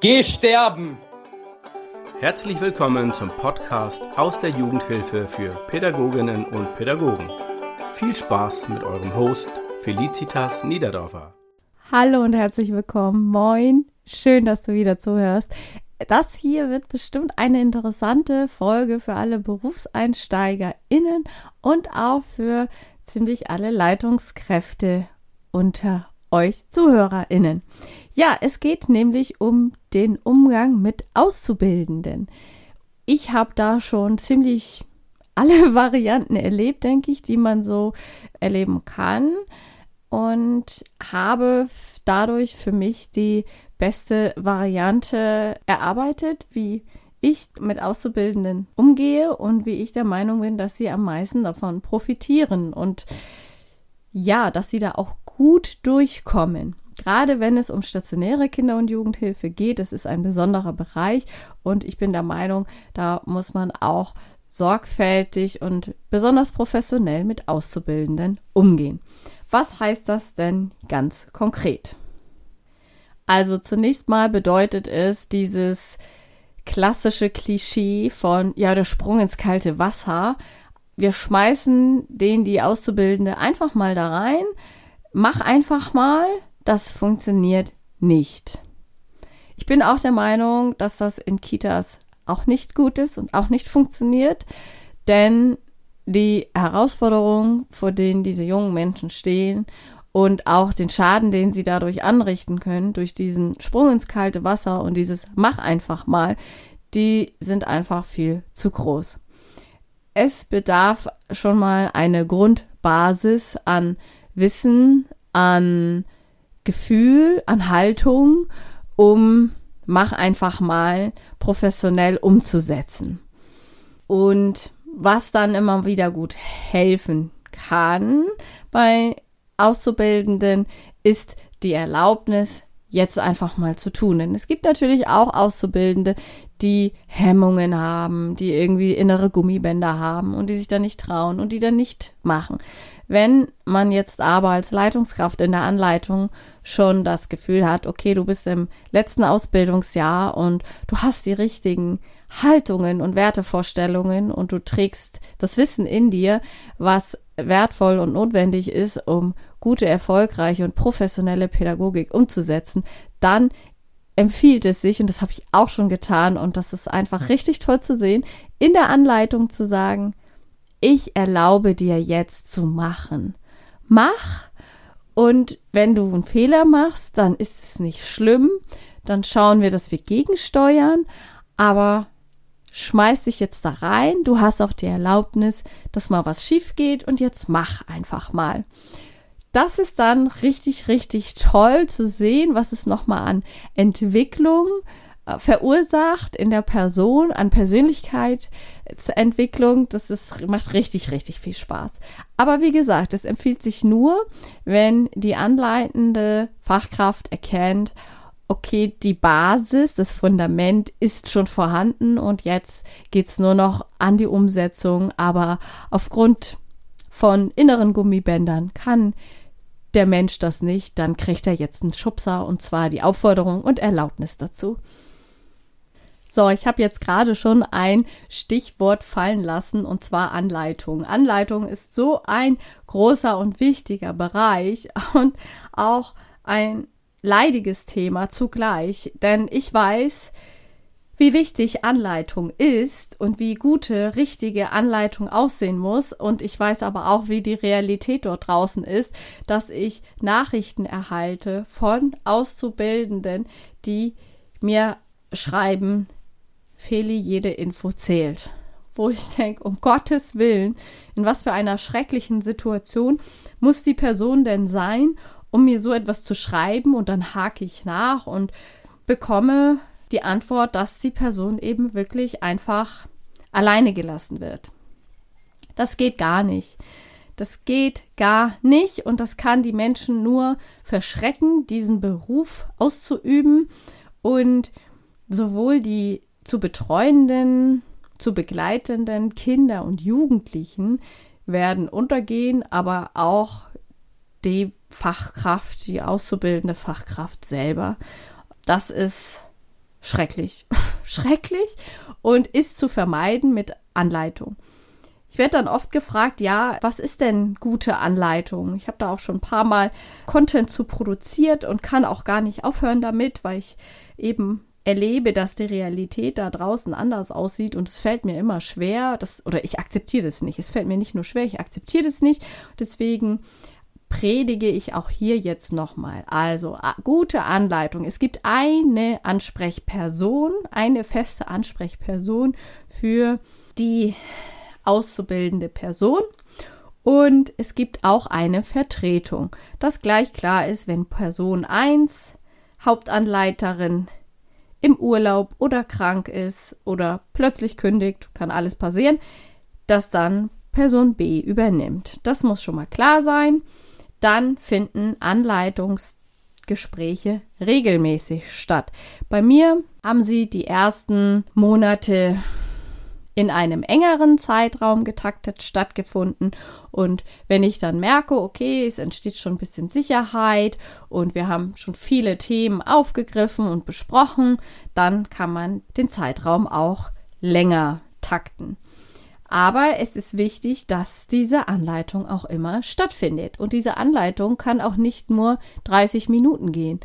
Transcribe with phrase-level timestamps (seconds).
[0.00, 0.96] Geh sterben!
[2.20, 7.30] Herzlich willkommen zum Podcast aus der Jugendhilfe für Pädagoginnen und Pädagogen.
[7.96, 9.50] Viel Spaß mit eurem Host
[9.82, 11.34] Felicitas Niederdorfer.
[11.92, 13.26] Hallo und herzlich willkommen.
[13.26, 13.90] Moin.
[14.06, 15.54] Schön, dass du wieder zuhörst.
[16.08, 21.24] Das hier wird bestimmt eine interessante Folge für alle BerufseinsteigerInnen
[21.60, 22.68] und auch für
[23.04, 25.08] ziemlich alle Leitungskräfte
[25.50, 27.62] unter euch ZuhörerInnen.
[28.14, 32.28] Ja, es geht nämlich um den Umgang mit Auszubildenden.
[33.06, 34.84] Ich habe da schon ziemlich
[35.34, 37.92] alle Varianten erlebt, denke ich, die man so
[38.40, 39.32] erleben kann
[40.08, 41.68] und habe
[42.04, 43.44] dadurch für mich die
[43.78, 46.84] beste Variante erarbeitet, wie
[47.20, 51.80] ich mit Auszubildenden umgehe und wie ich der Meinung bin, dass sie am meisten davon
[51.80, 53.04] profitieren und
[54.12, 56.76] ja, dass sie da auch gut durchkommen.
[57.02, 61.24] Gerade wenn es um stationäre Kinder- und Jugendhilfe geht, das ist ein besonderer Bereich
[61.62, 64.12] und ich bin der Meinung, da muss man auch
[64.50, 69.00] sorgfältig und besonders professionell mit Auszubildenden umgehen.
[69.48, 71.96] Was heißt das denn ganz konkret?
[73.24, 75.96] Also zunächst mal bedeutet es dieses
[76.66, 80.36] klassische Klischee von, ja, der Sprung ins kalte Wasser.
[80.96, 84.44] Wir schmeißen den, die Auszubildende einfach mal da rein.
[85.12, 86.26] Mach einfach mal.
[86.64, 88.60] Das funktioniert nicht.
[89.56, 93.48] Ich bin auch der Meinung, dass das in Kitas auch nicht gut ist und auch
[93.48, 94.46] nicht funktioniert,
[95.08, 95.58] denn
[96.06, 99.66] die Herausforderungen, vor denen diese jungen Menschen stehen
[100.12, 104.82] und auch den Schaden, den sie dadurch anrichten können, durch diesen Sprung ins kalte Wasser
[104.82, 106.36] und dieses Mach einfach mal,
[106.94, 109.18] die sind einfach viel zu groß.
[110.14, 113.96] Es bedarf schon mal eine Grundbasis an
[114.34, 116.04] Wissen, an
[116.64, 118.46] Gefühl, an Haltung,
[118.96, 119.52] um
[119.86, 123.18] Mach einfach mal professionell umzusetzen.
[124.06, 128.24] Und was dann immer wieder gut helfen kann
[128.70, 129.16] bei
[129.56, 130.68] Auszubildenden,
[131.02, 134.18] ist die Erlaubnis, jetzt einfach mal zu tun.
[134.18, 136.14] Denn es gibt natürlich auch Auszubildende,
[136.60, 141.52] die Hemmungen haben, die irgendwie innere Gummibänder haben und die sich dann nicht trauen und
[141.52, 142.58] die dann nicht machen.
[143.08, 146.30] Wenn man jetzt aber als Leitungskraft in der Anleitung
[146.62, 151.98] schon das Gefühl hat, okay, du bist im letzten Ausbildungsjahr und du hast die richtigen
[152.42, 156.40] Haltungen und Wertevorstellungen und du trägst das Wissen in dir,
[156.78, 162.84] was wertvoll und notwendig ist, um gute, erfolgreiche und professionelle Pädagogik umzusetzen,
[163.20, 163.50] dann
[164.16, 167.58] empfiehlt es sich, und das habe ich auch schon getan, und das ist einfach richtig
[167.58, 168.24] toll zu sehen,
[168.58, 170.14] in der Anleitung zu sagen,
[170.80, 173.34] ich erlaube dir jetzt zu machen.
[173.86, 174.50] Mach
[175.14, 178.50] und wenn du einen Fehler machst, dann ist es nicht schlimm.
[179.04, 181.04] Dann schauen wir, dass wir gegensteuern.
[181.58, 182.06] Aber
[182.72, 184.14] schmeiß dich jetzt da rein.
[184.24, 185.62] Du hast auch die Erlaubnis,
[185.92, 188.64] dass mal was schief geht und jetzt mach einfach mal.
[189.52, 193.42] Das ist dann richtig, richtig toll zu sehen, was es nochmal an
[193.74, 194.66] Entwicklung
[195.26, 199.88] äh, verursacht in der Person, an Persönlichkeitsentwicklung.
[199.88, 201.98] Das ist, macht richtig, richtig viel Spaß.
[202.36, 204.24] Aber wie gesagt, es empfiehlt sich nur,
[204.64, 207.92] wenn die anleitende Fachkraft erkennt,
[208.46, 214.16] okay, die Basis, das Fundament ist schon vorhanden und jetzt geht es nur noch an
[214.16, 215.12] die Umsetzung.
[215.16, 216.58] Aber aufgrund
[217.10, 219.14] von inneren Gummibändern kann
[219.94, 223.78] der Mensch das nicht, dann kriegt er jetzt einen Schubser und zwar die Aufforderung und
[223.78, 224.78] Erlaubnis dazu.
[226.32, 231.04] So, ich habe jetzt gerade schon ein Stichwort fallen lassen und zwar Anleitung.
[231.04, 232.56] Anleitung ist so ein
[232.86, 235.36] großer und wichtiger Bereich und
[235.72, 236.14] auch
[236.44, 236.86] ein
[237.22, 240.30] leidiges Thema zugleich, denn ich weiß,
[241.20, 246.14] wie wichtig Anleitung ist und wie gute, richtige Anleitung aussehen muss.
[246.14, 249.14] Und ich weiß aber auch, wie die Realität dort draußen ist,
[249.46, 253.44] dass ich Nachrichten erhalte von Auszubildenden,
[253.84, 254.14] die
[254.62, 254.96] mir
[255.34, 256.08] schreiben,
[256.74, 258.48] Feli, jede Info zählt.
[258.94, 260.74] Wo ich denke, um Gottes Willen,
[261.18, 263.20] in was für einer schrecklichen Situation
[263.58, 265.16] muss die Person denn sein,
[265.50, 268.52] um mir so etwas zu schreiben und dann hake ich nach und
[269.04, 269.80] bekomme
[270.12, 273.06] die Antwort, dass die Person eben wirklich einfach
[273.52, 274.72] alleine gelassen wird.
[275.74, 276.78] Das geht gar nicht.
[277.36, 283.68] Das geht gar nicht und das kann die Menschen nur verschrecken, diesen Beruf auszuüben
[284.20, 284.72] und
[285.28, 287.82] sowohl die zu betreuenden,
[288.18, 291.00] zu begleitenden Kinder und Jugendlichen
[291.46, 293.62] werden untergehen, aber auch
[294.44, 297.96] die Fachkraft, die auszubildende Fachkraft selber.
[298.66, 299.44] Das ist
[300.00, 300.66] schrecklich.
[301.04, 301.76] schrecklich
[302.22, 304.56] und ist zu vermeiden mit Anleitung.
[305.30, 308.74] Ich werde dann oft gefragt, ja, was ist denn gute Anleitung?
[308.74, 309.92] Ich habe da auch schon ein paar Mal
[310.26, 313.76] Content zu produziert und kann auch gar nicht aufhören damit, weil ich
[314.16, 319.18] eben erlebe, dass die Realität da draußen anders aussieht und es fällt mir immer schwer,
[319.18, 320.58] das, oder ich akzeptiere das nicht.
[320.58, 322.44] Es fällt mir nicht nur schwer, ich akzeptiere das nicht.
[322.78, 323.40] Deswegen
[324.10, 326.24] predige ich auch hier jetzt nochmal.
[326.26, 328.04] Also gute Anleitung.
[328.04, 332.54] Es gibt eine Ansprechperson, eine feste Ansprechperson
[332.86, 333.38] für
[333.78, 334.14] die
[334.84, 336.20] auszubildende Person.
[337.02, 342.34] Und es gibt auch eine Vertretung, das gleich klar ist, wenn Person 1
[342.84, 344.08] Hauptanleiterin
[344.82, 349.18] im Urlaub oder krank ist oder plötzlich kündigt, kann alles passieren,
[349.86, 352.20] dass dann Person B übernimmt.
[352.22, 353.62] Das muss schon mal klar sein.
[354.20, 358.92] Dann finden Anleitungsgespräche regelmäßig statt.
[359.28, 362.38] Bei mir haben sie die ersten Monate
[363.34, 366.50] in einem engeren Zeitraum getaktet stattgefunden.
[366.90, 370.78] Und wenn ich dann merke, okay, es entsteht schon ein bisschen Sicherheit
[371.08, 374.58] und wir haben schon viele Themen aufgegriffen und besprochen,
[374.94, 378.76] dann kann man den Zeitraum auch länger takten.
[379.50, 383.58] Aber es ist wichtig, dass diese Anleitung auch immer stattfindet.
[383.58, 387.00] Und diese Anleitung kann auch nicht nur 30 Minuten gehen.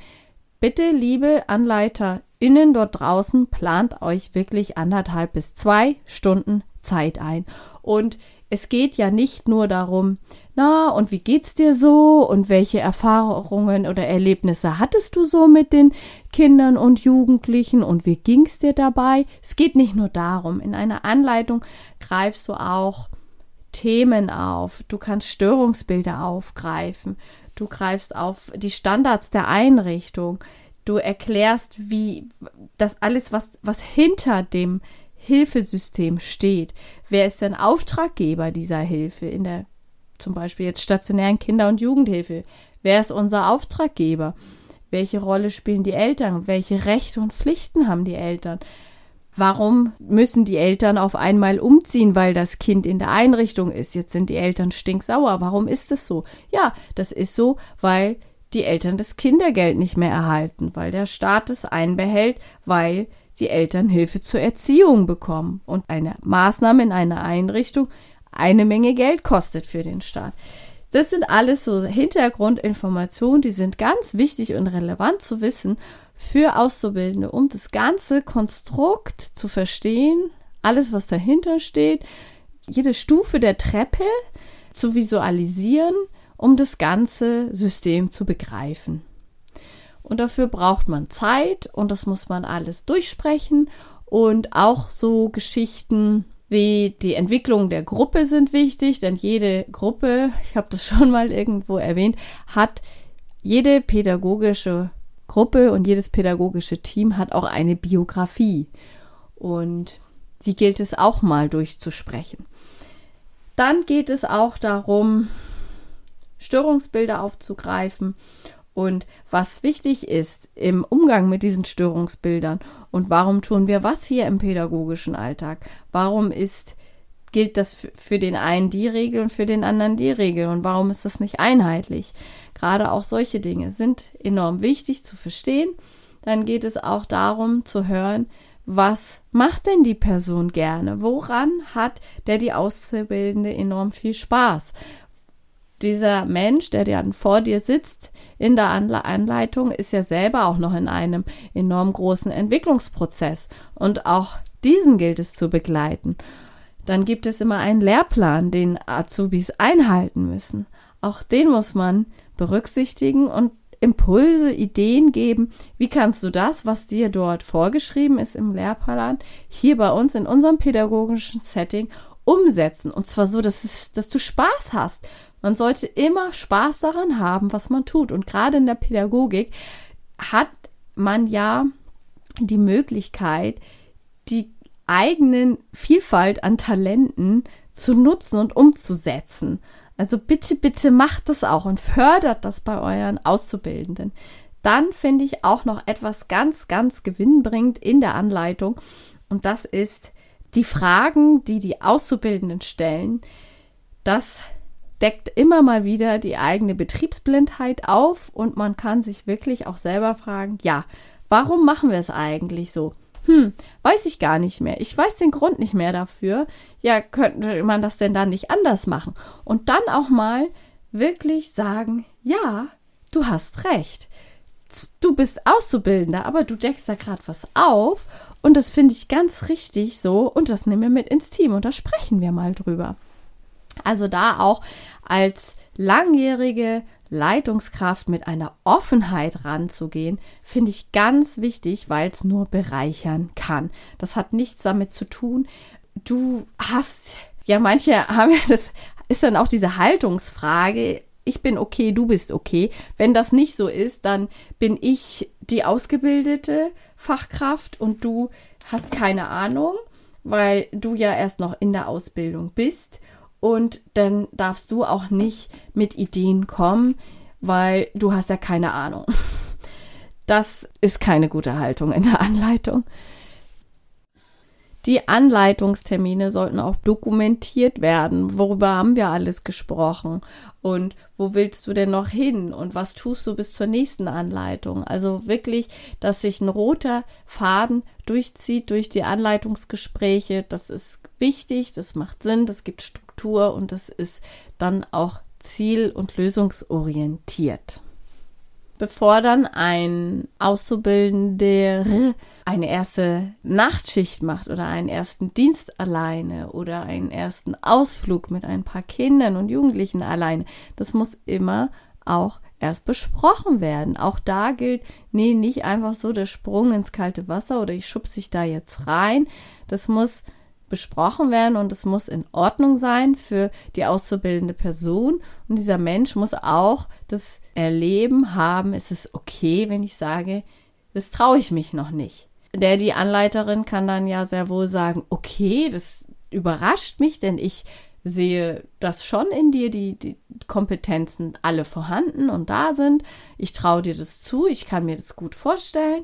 [0.59, 7.45] Bitte, liebe AnleiterInnen dort draußen, plant euch wirklich anderthalb bis zwei Stunden Zeit ein.
[7.81, 8.19] Und
[8.49, 10.17] es geht ja nicht nur darum,
[10.55, 15.73] na, und wie geht's dir so und welche Erfahrungen oder Erlebnisse hattest du so mit
[15.73, 15.93] den
[16.31, 19.25] Kindern und Jugendlichen und wie ging's dir dabei?
[19.41, 20.59] Es geht nicht nur darum.
[20.59, 21.65] In einer Anleitung
[21.99, 23.09] greifst du auch
[23.71, 24.83] Themen auf.
[24.87, 27.17] Du kannst Störungsbilder aufgreifen.
[27.55, 30.39] Du greifst auf die Standards der Einrichtung.
[30.85, 32.29] Du erklärst, wie
[32.77, 34.81] das alles, was, was hinter dem
[35.25, 36.73] Hilfesystem steht.
[37.09, 39.65] Wer ist denn Auftraggeber dieser Hilfe in der
[40.17, 42.43] zum Beispiel jetzt stationären Kinder- und Jugendhilfe?
[42.83, 44.35] Wer ist unser Auftraggeber?
[44.91, 46.47] Welche Rolle spielen die Eltern?
[46.47, 48.59] Welche Rechte und Pflichten haben die Eltern?
[49.35, 53.95] Warum müssen die Eltern auf einmal umziehen, weil das Kind in der Einrichtung ist?
[53.95, 55.41] Jetzt sind die Eltern stinksauer.
[55.41, 56.23] Warum ist das so?
[56.51, 58.17] Ja, das ist so, weil
[58.53, 63.07] die Eltern das Kindergeld nicht mehr erhalten, weil der Staat es einbehält, weil
[63.39, 67.87] die Eltern Hilfe zur Erziehung bekommen und eine Maßnahme in einer Einrichtung
[68.31, 70.33] eine Menge Geld kostet für den Staat.
[70.91, 75.77] Das sind alles so Hintergrundinformationen, die sind ganz wichtig und relevant zu wissen
[76.15, 80.31] für Auszubildende, um das ganze Konstrukt zu verstehen,
[80.61, 82.03] alles, was dahinter steht,
[82.69, 84.05] jede Stufe der Treppe
[84.71, 85.95] zu visualisieren,
[86.37, 89.01] um das ganze System zu begreifen.
[90.05, 93.71] Und dafür braucht man Zeit und das muss man alles durchsprechen
[94.05, 100.55] und auch so Geschichten wie die Entwicklung der Gruppe sind wichtig, denn jede Gruppe, ich
[100.55, 102.17] habe das schon mal irgendwo erwähnt,
[102.47, 102.83] hat
[103.41, 104.91] jede pädagogische
[105.27, 108.67] Gruppe und jedes pädagogische Team hat auch eine Biografie.
[109.33, 109.99] Und
[110.45, 112.45] die gilt es auch mal durchzusprechen.
[113.55, 115.29] Dann geht es auch darum,
[116.37, 118.13] Störungsbilder aufzugreifen
[118.75, 122.59] und was wichtig ist im Umgang mit diesen Störungsbildern
[122.91, 125.65] und warum tun wir was hier im pädagogischen Alltag?
[125.91, 126.75] Warum ist
[127.31, 130.89] gilt das für den einen die Regel und für den anderen die Regel und warum
[130.89, 132.13] ist das nicht einheitlich?
[132.53, 135.69] Gerade auch solche Dinge sind enorm wichtig zu verstehen.
[136.21, 138.27] Dann geht es auch darum zu hören,
[138.65, 141.01] was macht denn die Person gerne?
[141.01, 144.73] Woran hat der die Auszubildende enorm viel Spaß?
[145.81, 150.73] Dieser Mensch, der dann vor dir sitzt in der Anleitung, ist ja selber auch noch
[150.73, 156.15] in einem enorm großen Entwicklungsprozess und auch diesen gilt es zu begleiten.
[156.85, 160.65] Dann gibt es immer einen Lehrplan, den Azubis einhalten müssen.
[161.01, 162.05] Auch den muss man
[162.37, 165.51] berücksichtigen und Impulse, Ideen geben.
[165.77, 170.25] Wie kannst du das, was dir dort vorgeschrieben ist im Lehrplan, hier bei uns in
[170.25, 171.89] unserem pädagogischen Setting
[172.25, 172.91] umsetzen?
[172.91, 175.07] Und zwar so, dass, es, dass du Spaß hast.
[175.41, 178.11] Man sollte immer Spaß daran haben, was man tut.
[178.11, 179.51] Und gerade in der Pädagogik
[180.17, 180.49] hat
[180.95, 181.65] man ja
[182.39, 183.59] die Möglichkeit,
[184.27, 184.51] die
[184.87, 189.59] eigenen Vielfalt an Talenten zu nutzen und umzusetzen.
[189.97, 194.11] Also bitte, bitte macht das auch und fördert das bei euren Auszubildenden.
[194.61, 198.79] Dann finde ich auch noch etwas ganz, ganz gewinnbringend in der Anleitung
[199.29, 200.11] und das ist
[200.55, 203.21] die Fragen, die die Auszubildenden stellen.
[204.03, 204.43] Das
[205.01, 210.15] deckt immer mal wieder die eigene Betriebsblindheit auf und man kann sich wirklich auch selber
[210.15, 210.85] fragen, ja,
[211.29, 212.93] Warum machen wir es eigentlich so?
[213.25, 214.79] Hm, weiß ich gar nicht mehr.
[214.79, 216.45] Ich weiß den Grund nicht mehr dafür.
[216.81, 219.15] Ja, könnte man das denn dann nicht anders machen?
[219.43, 220.47] Und dann auch mal
[220.91, 222.67] wirklich sagen, ja,
[223.11, 224.07] du hast recht.
[224.99, 228.05] Du bist Auszubildender, aber du deckst da gerade was auf
[228.45, 231.65] und das finde ich ganz richtig so und das nehmen wir mit ins Team und
[231.65, 232.95] da sprechen wir mal drüber.
[233.83, 234.61] Also da auch
[235.03, 243.31] als langjährige Leitungskraft mit einer Offenheit ranzugehen, finde ich ganz wichtig, weil es nur bereichern
[243.33, 243.71] kann.
[243.97, 245.47] Das hat nichts damit zu tun.
[246.03, 248.73] Du hast, ja, manche haben ja, das
[249.07, 251.01] ist dann auch diese Haltungsfrage.
[251.25, 252.69] Ich bin okay, du bist okay.
[252.97, 254.29] Wenn das nicht so ist, dann
[254.59, 258.29] bin ich die ausgebildete Fachkraft und du
[258.71, 259.75] hast keine Ahnung,
[260.23, 262.99] weil du ja erst noch in der Ausbildung bist
[263.39, 266.95] und dann darfst du auch nicht mit Ideen kommen,
[267.41, 269.05] weil du hast ja keine Ahnung.
[270.27, 272.83] Das ist keine gute Haltung in der Anleitung.
[274.85, 278.37] Die Anleitungstermine sollten auch dokumentiert werden.
[278.37, 280.21] Worüber haben wir alles gesprochen?
[280.61, 282.53] Und wo willst du denn noch hin?
[282.53, 284.83] Und was tust du bis zur nächsten Anleitung?
[284.83, 285.67] Also wirklich,
[285.99, 290.45] dass sich ein roter Faden durchzieht durch die Anleitungsgespräche.
[290.47, 294.21] Das ist wichtig, das macht Sinn, das gibt Struktur und das ist
[294.59, 297.81] dann auch ziel- und lösungsorientiert
[298.77, 301.85] bevor dann ein Auszubildender
[302.45, 308.63] eine erste Nachtschicht macht oder einen ersten Dienst alleine oder einen ersten Ausflug mit ein
[308.63, 310.45] paar Kindern und Jugendlichen alleine.
[310.75, 311.69] Das muss immer
[312.05, 313.97] auch erst besprochen werden.
[313.97, 318.15] Auch da gilt, nee, nicht einfach so der Sprung ins kalte Wasser oder ich schubse
[318.15, 319.27] dich da jetzt rein.
[319.67, 320.23] Das muss
[320.69, 325.21] besprochen werden und es muss in Ordnung sein für die auszubildende Person.
[325.47, 330.43] Und dieser Mensch muss auch das Erleben haben, es ist okay, wenn ich sage,
[330.93, 332.27] das traue ich mich noch nicht.
[332.53, 337.65] Der, die Anleiterin kann dann ja sehr wohl sagen, okay, das überrascht mich, denn ich
[338.03, 340.17] sehe das schon in dir, die, die
[340.47, 343.03] Kompetenzen alle vorhanden und da sind.
[343.37, 346.03] Ich traue dir das zu, ich kann mir das gut vorstellen.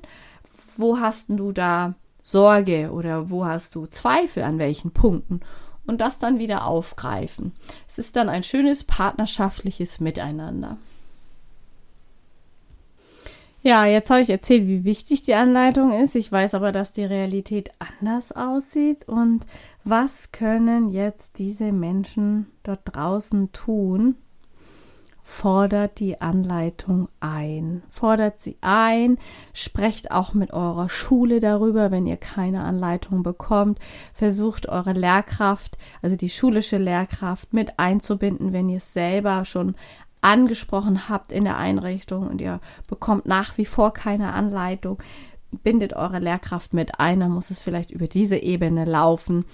[0.78, 1.96] Wo hast du da
[2.32, 5.42] Sorge oder wo hast du Zweifel an welchen Punkten
[5.86, 7.54] und das dann wieder aufgreifen.
[7.88, 10.78] Es ist dann ein schönes partnerschaftliches Miteinander.
[13.64, 16.16] Ja, jetzt habe ich erzählt, wie wichtig die Anleitung ist.
[16.16, 19.08] Ich weiß aber, dass die Realität anders aussieht.
[19.08, 19.46] Und
[19.84, 24.16] was können jetzt diese Menschen dort draußen tun,
[25.24, 27.84] fordert die Anleitung ein.
[27.90, 29.18] Fordert sie ein,
[29.54, 33.80] sprecht auch mit eurer Schule darüber, wenn ihr keine Anleitung bekommt.
[34.14, 39.76] Versucht eure Lehrkraft, also die schulische Lehrkraft, mit einzubinden, wenn ihr es selber schon
[40.22, 45.00] angesprochen habt in der Einrichtung und ihr bekommt nach wie vor keine Anleitung.
[45.64, 49.46] Bindet eure Lehrkraft mit ein, dann muss es vielleicht über diese Ebene laufen,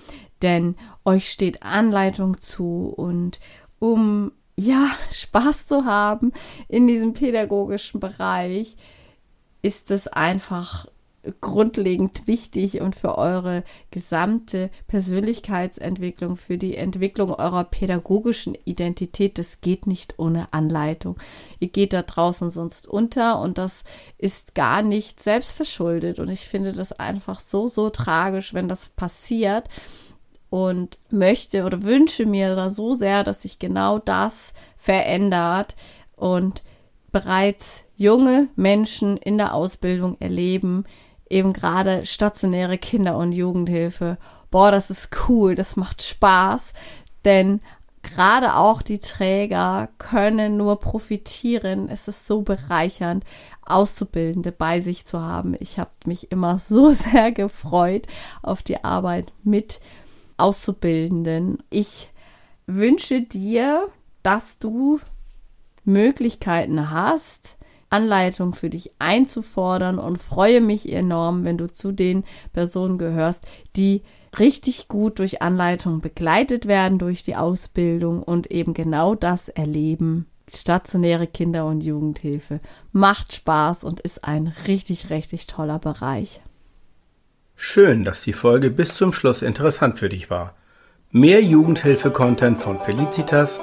[0.41, 3.39] denn euch steht Anleitung zu und
[3.79, 6.31] um ja, Spaß zu haben
[6.67, 8.75] in diesem pädagogischen Bereich,
[9.61, 10.87] ist es einfach
[11.41, 19.37] grundlegend wichtig und für eure gesamte Persönlichkeitsentwicklung, für die Entwicklung eurer pädagogischen Identität.
[19.37, 21.17] Das geht nicht ohne Anleitung.
[21.59, 23.83] Ihr geht da draußen sonst unter und das
[24.17, 26.19] ist gar nicht selbstverschuldet.
[26.19, 29.67] Und ich finde das einfach so, so tragisch, wenn das passiert
[30.49, 35.75] und möchte oder wünsche mir da so sehr, dass sich genau das verändert
[36.15, 36.63] und
[37.11, 40.85] bereits junge Menschen in der Ausbildung erleben,
[41.29, 44.17] eben gerade stationäre Kinder- und Jugendhilfe.
[44.51, 46.73] Boah, das ist cool, das macht Spaß,
[47.25, 47.59] denn
[48.03, 51.89] gerade auch die Träger können nur profitieren.
[51.89, 53.25] Es ist so bereichernd,
[53.65, 55.55] Auszubildende bei sich zu haben.
[55.59, 58.07] Ich habe mich immer so sehr gefreut
[58.41, 59.79] auf die Arbeit mit
[60.37, 61.59] Auszubildenden.
[61.69, 62.09] Ich
[62.65, 63.87] wünsche dir,
[64.23, 64.99] dass du
[65.83, 67.57] Möglichkeiten hast,
[67.89, 74.03] Anleitung für dich einzufordern und freue mich enorm, wenn du zu den Personen gehörst, die
[74.37, 80.27] richtig gut durch Anleitung begleitet werden durch die Ausbildung und eben genau das erleben.
[80.49, 82.59] Stationäre Kinder- und Jugendhilfe
[82.91, 86.41] macht Spaß und ist ein richtig, richtig toller Bereich.
[87.59, 90.53] Schön, dass die Folge bis zum Schluss interessant für dich war.
[91.11, 93.59] Mehr Jugendhilfe-Content von Felicitas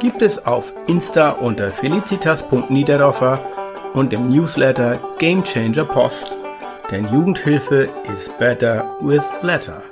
[0.00, 3.38] gibt es auf Insta unter felicitas.niederdorfer
[3.92, 6.36] und im Newsletter Game Changer Post.
[6.90, 9.82] Denn Jugendhilfe is better with letter.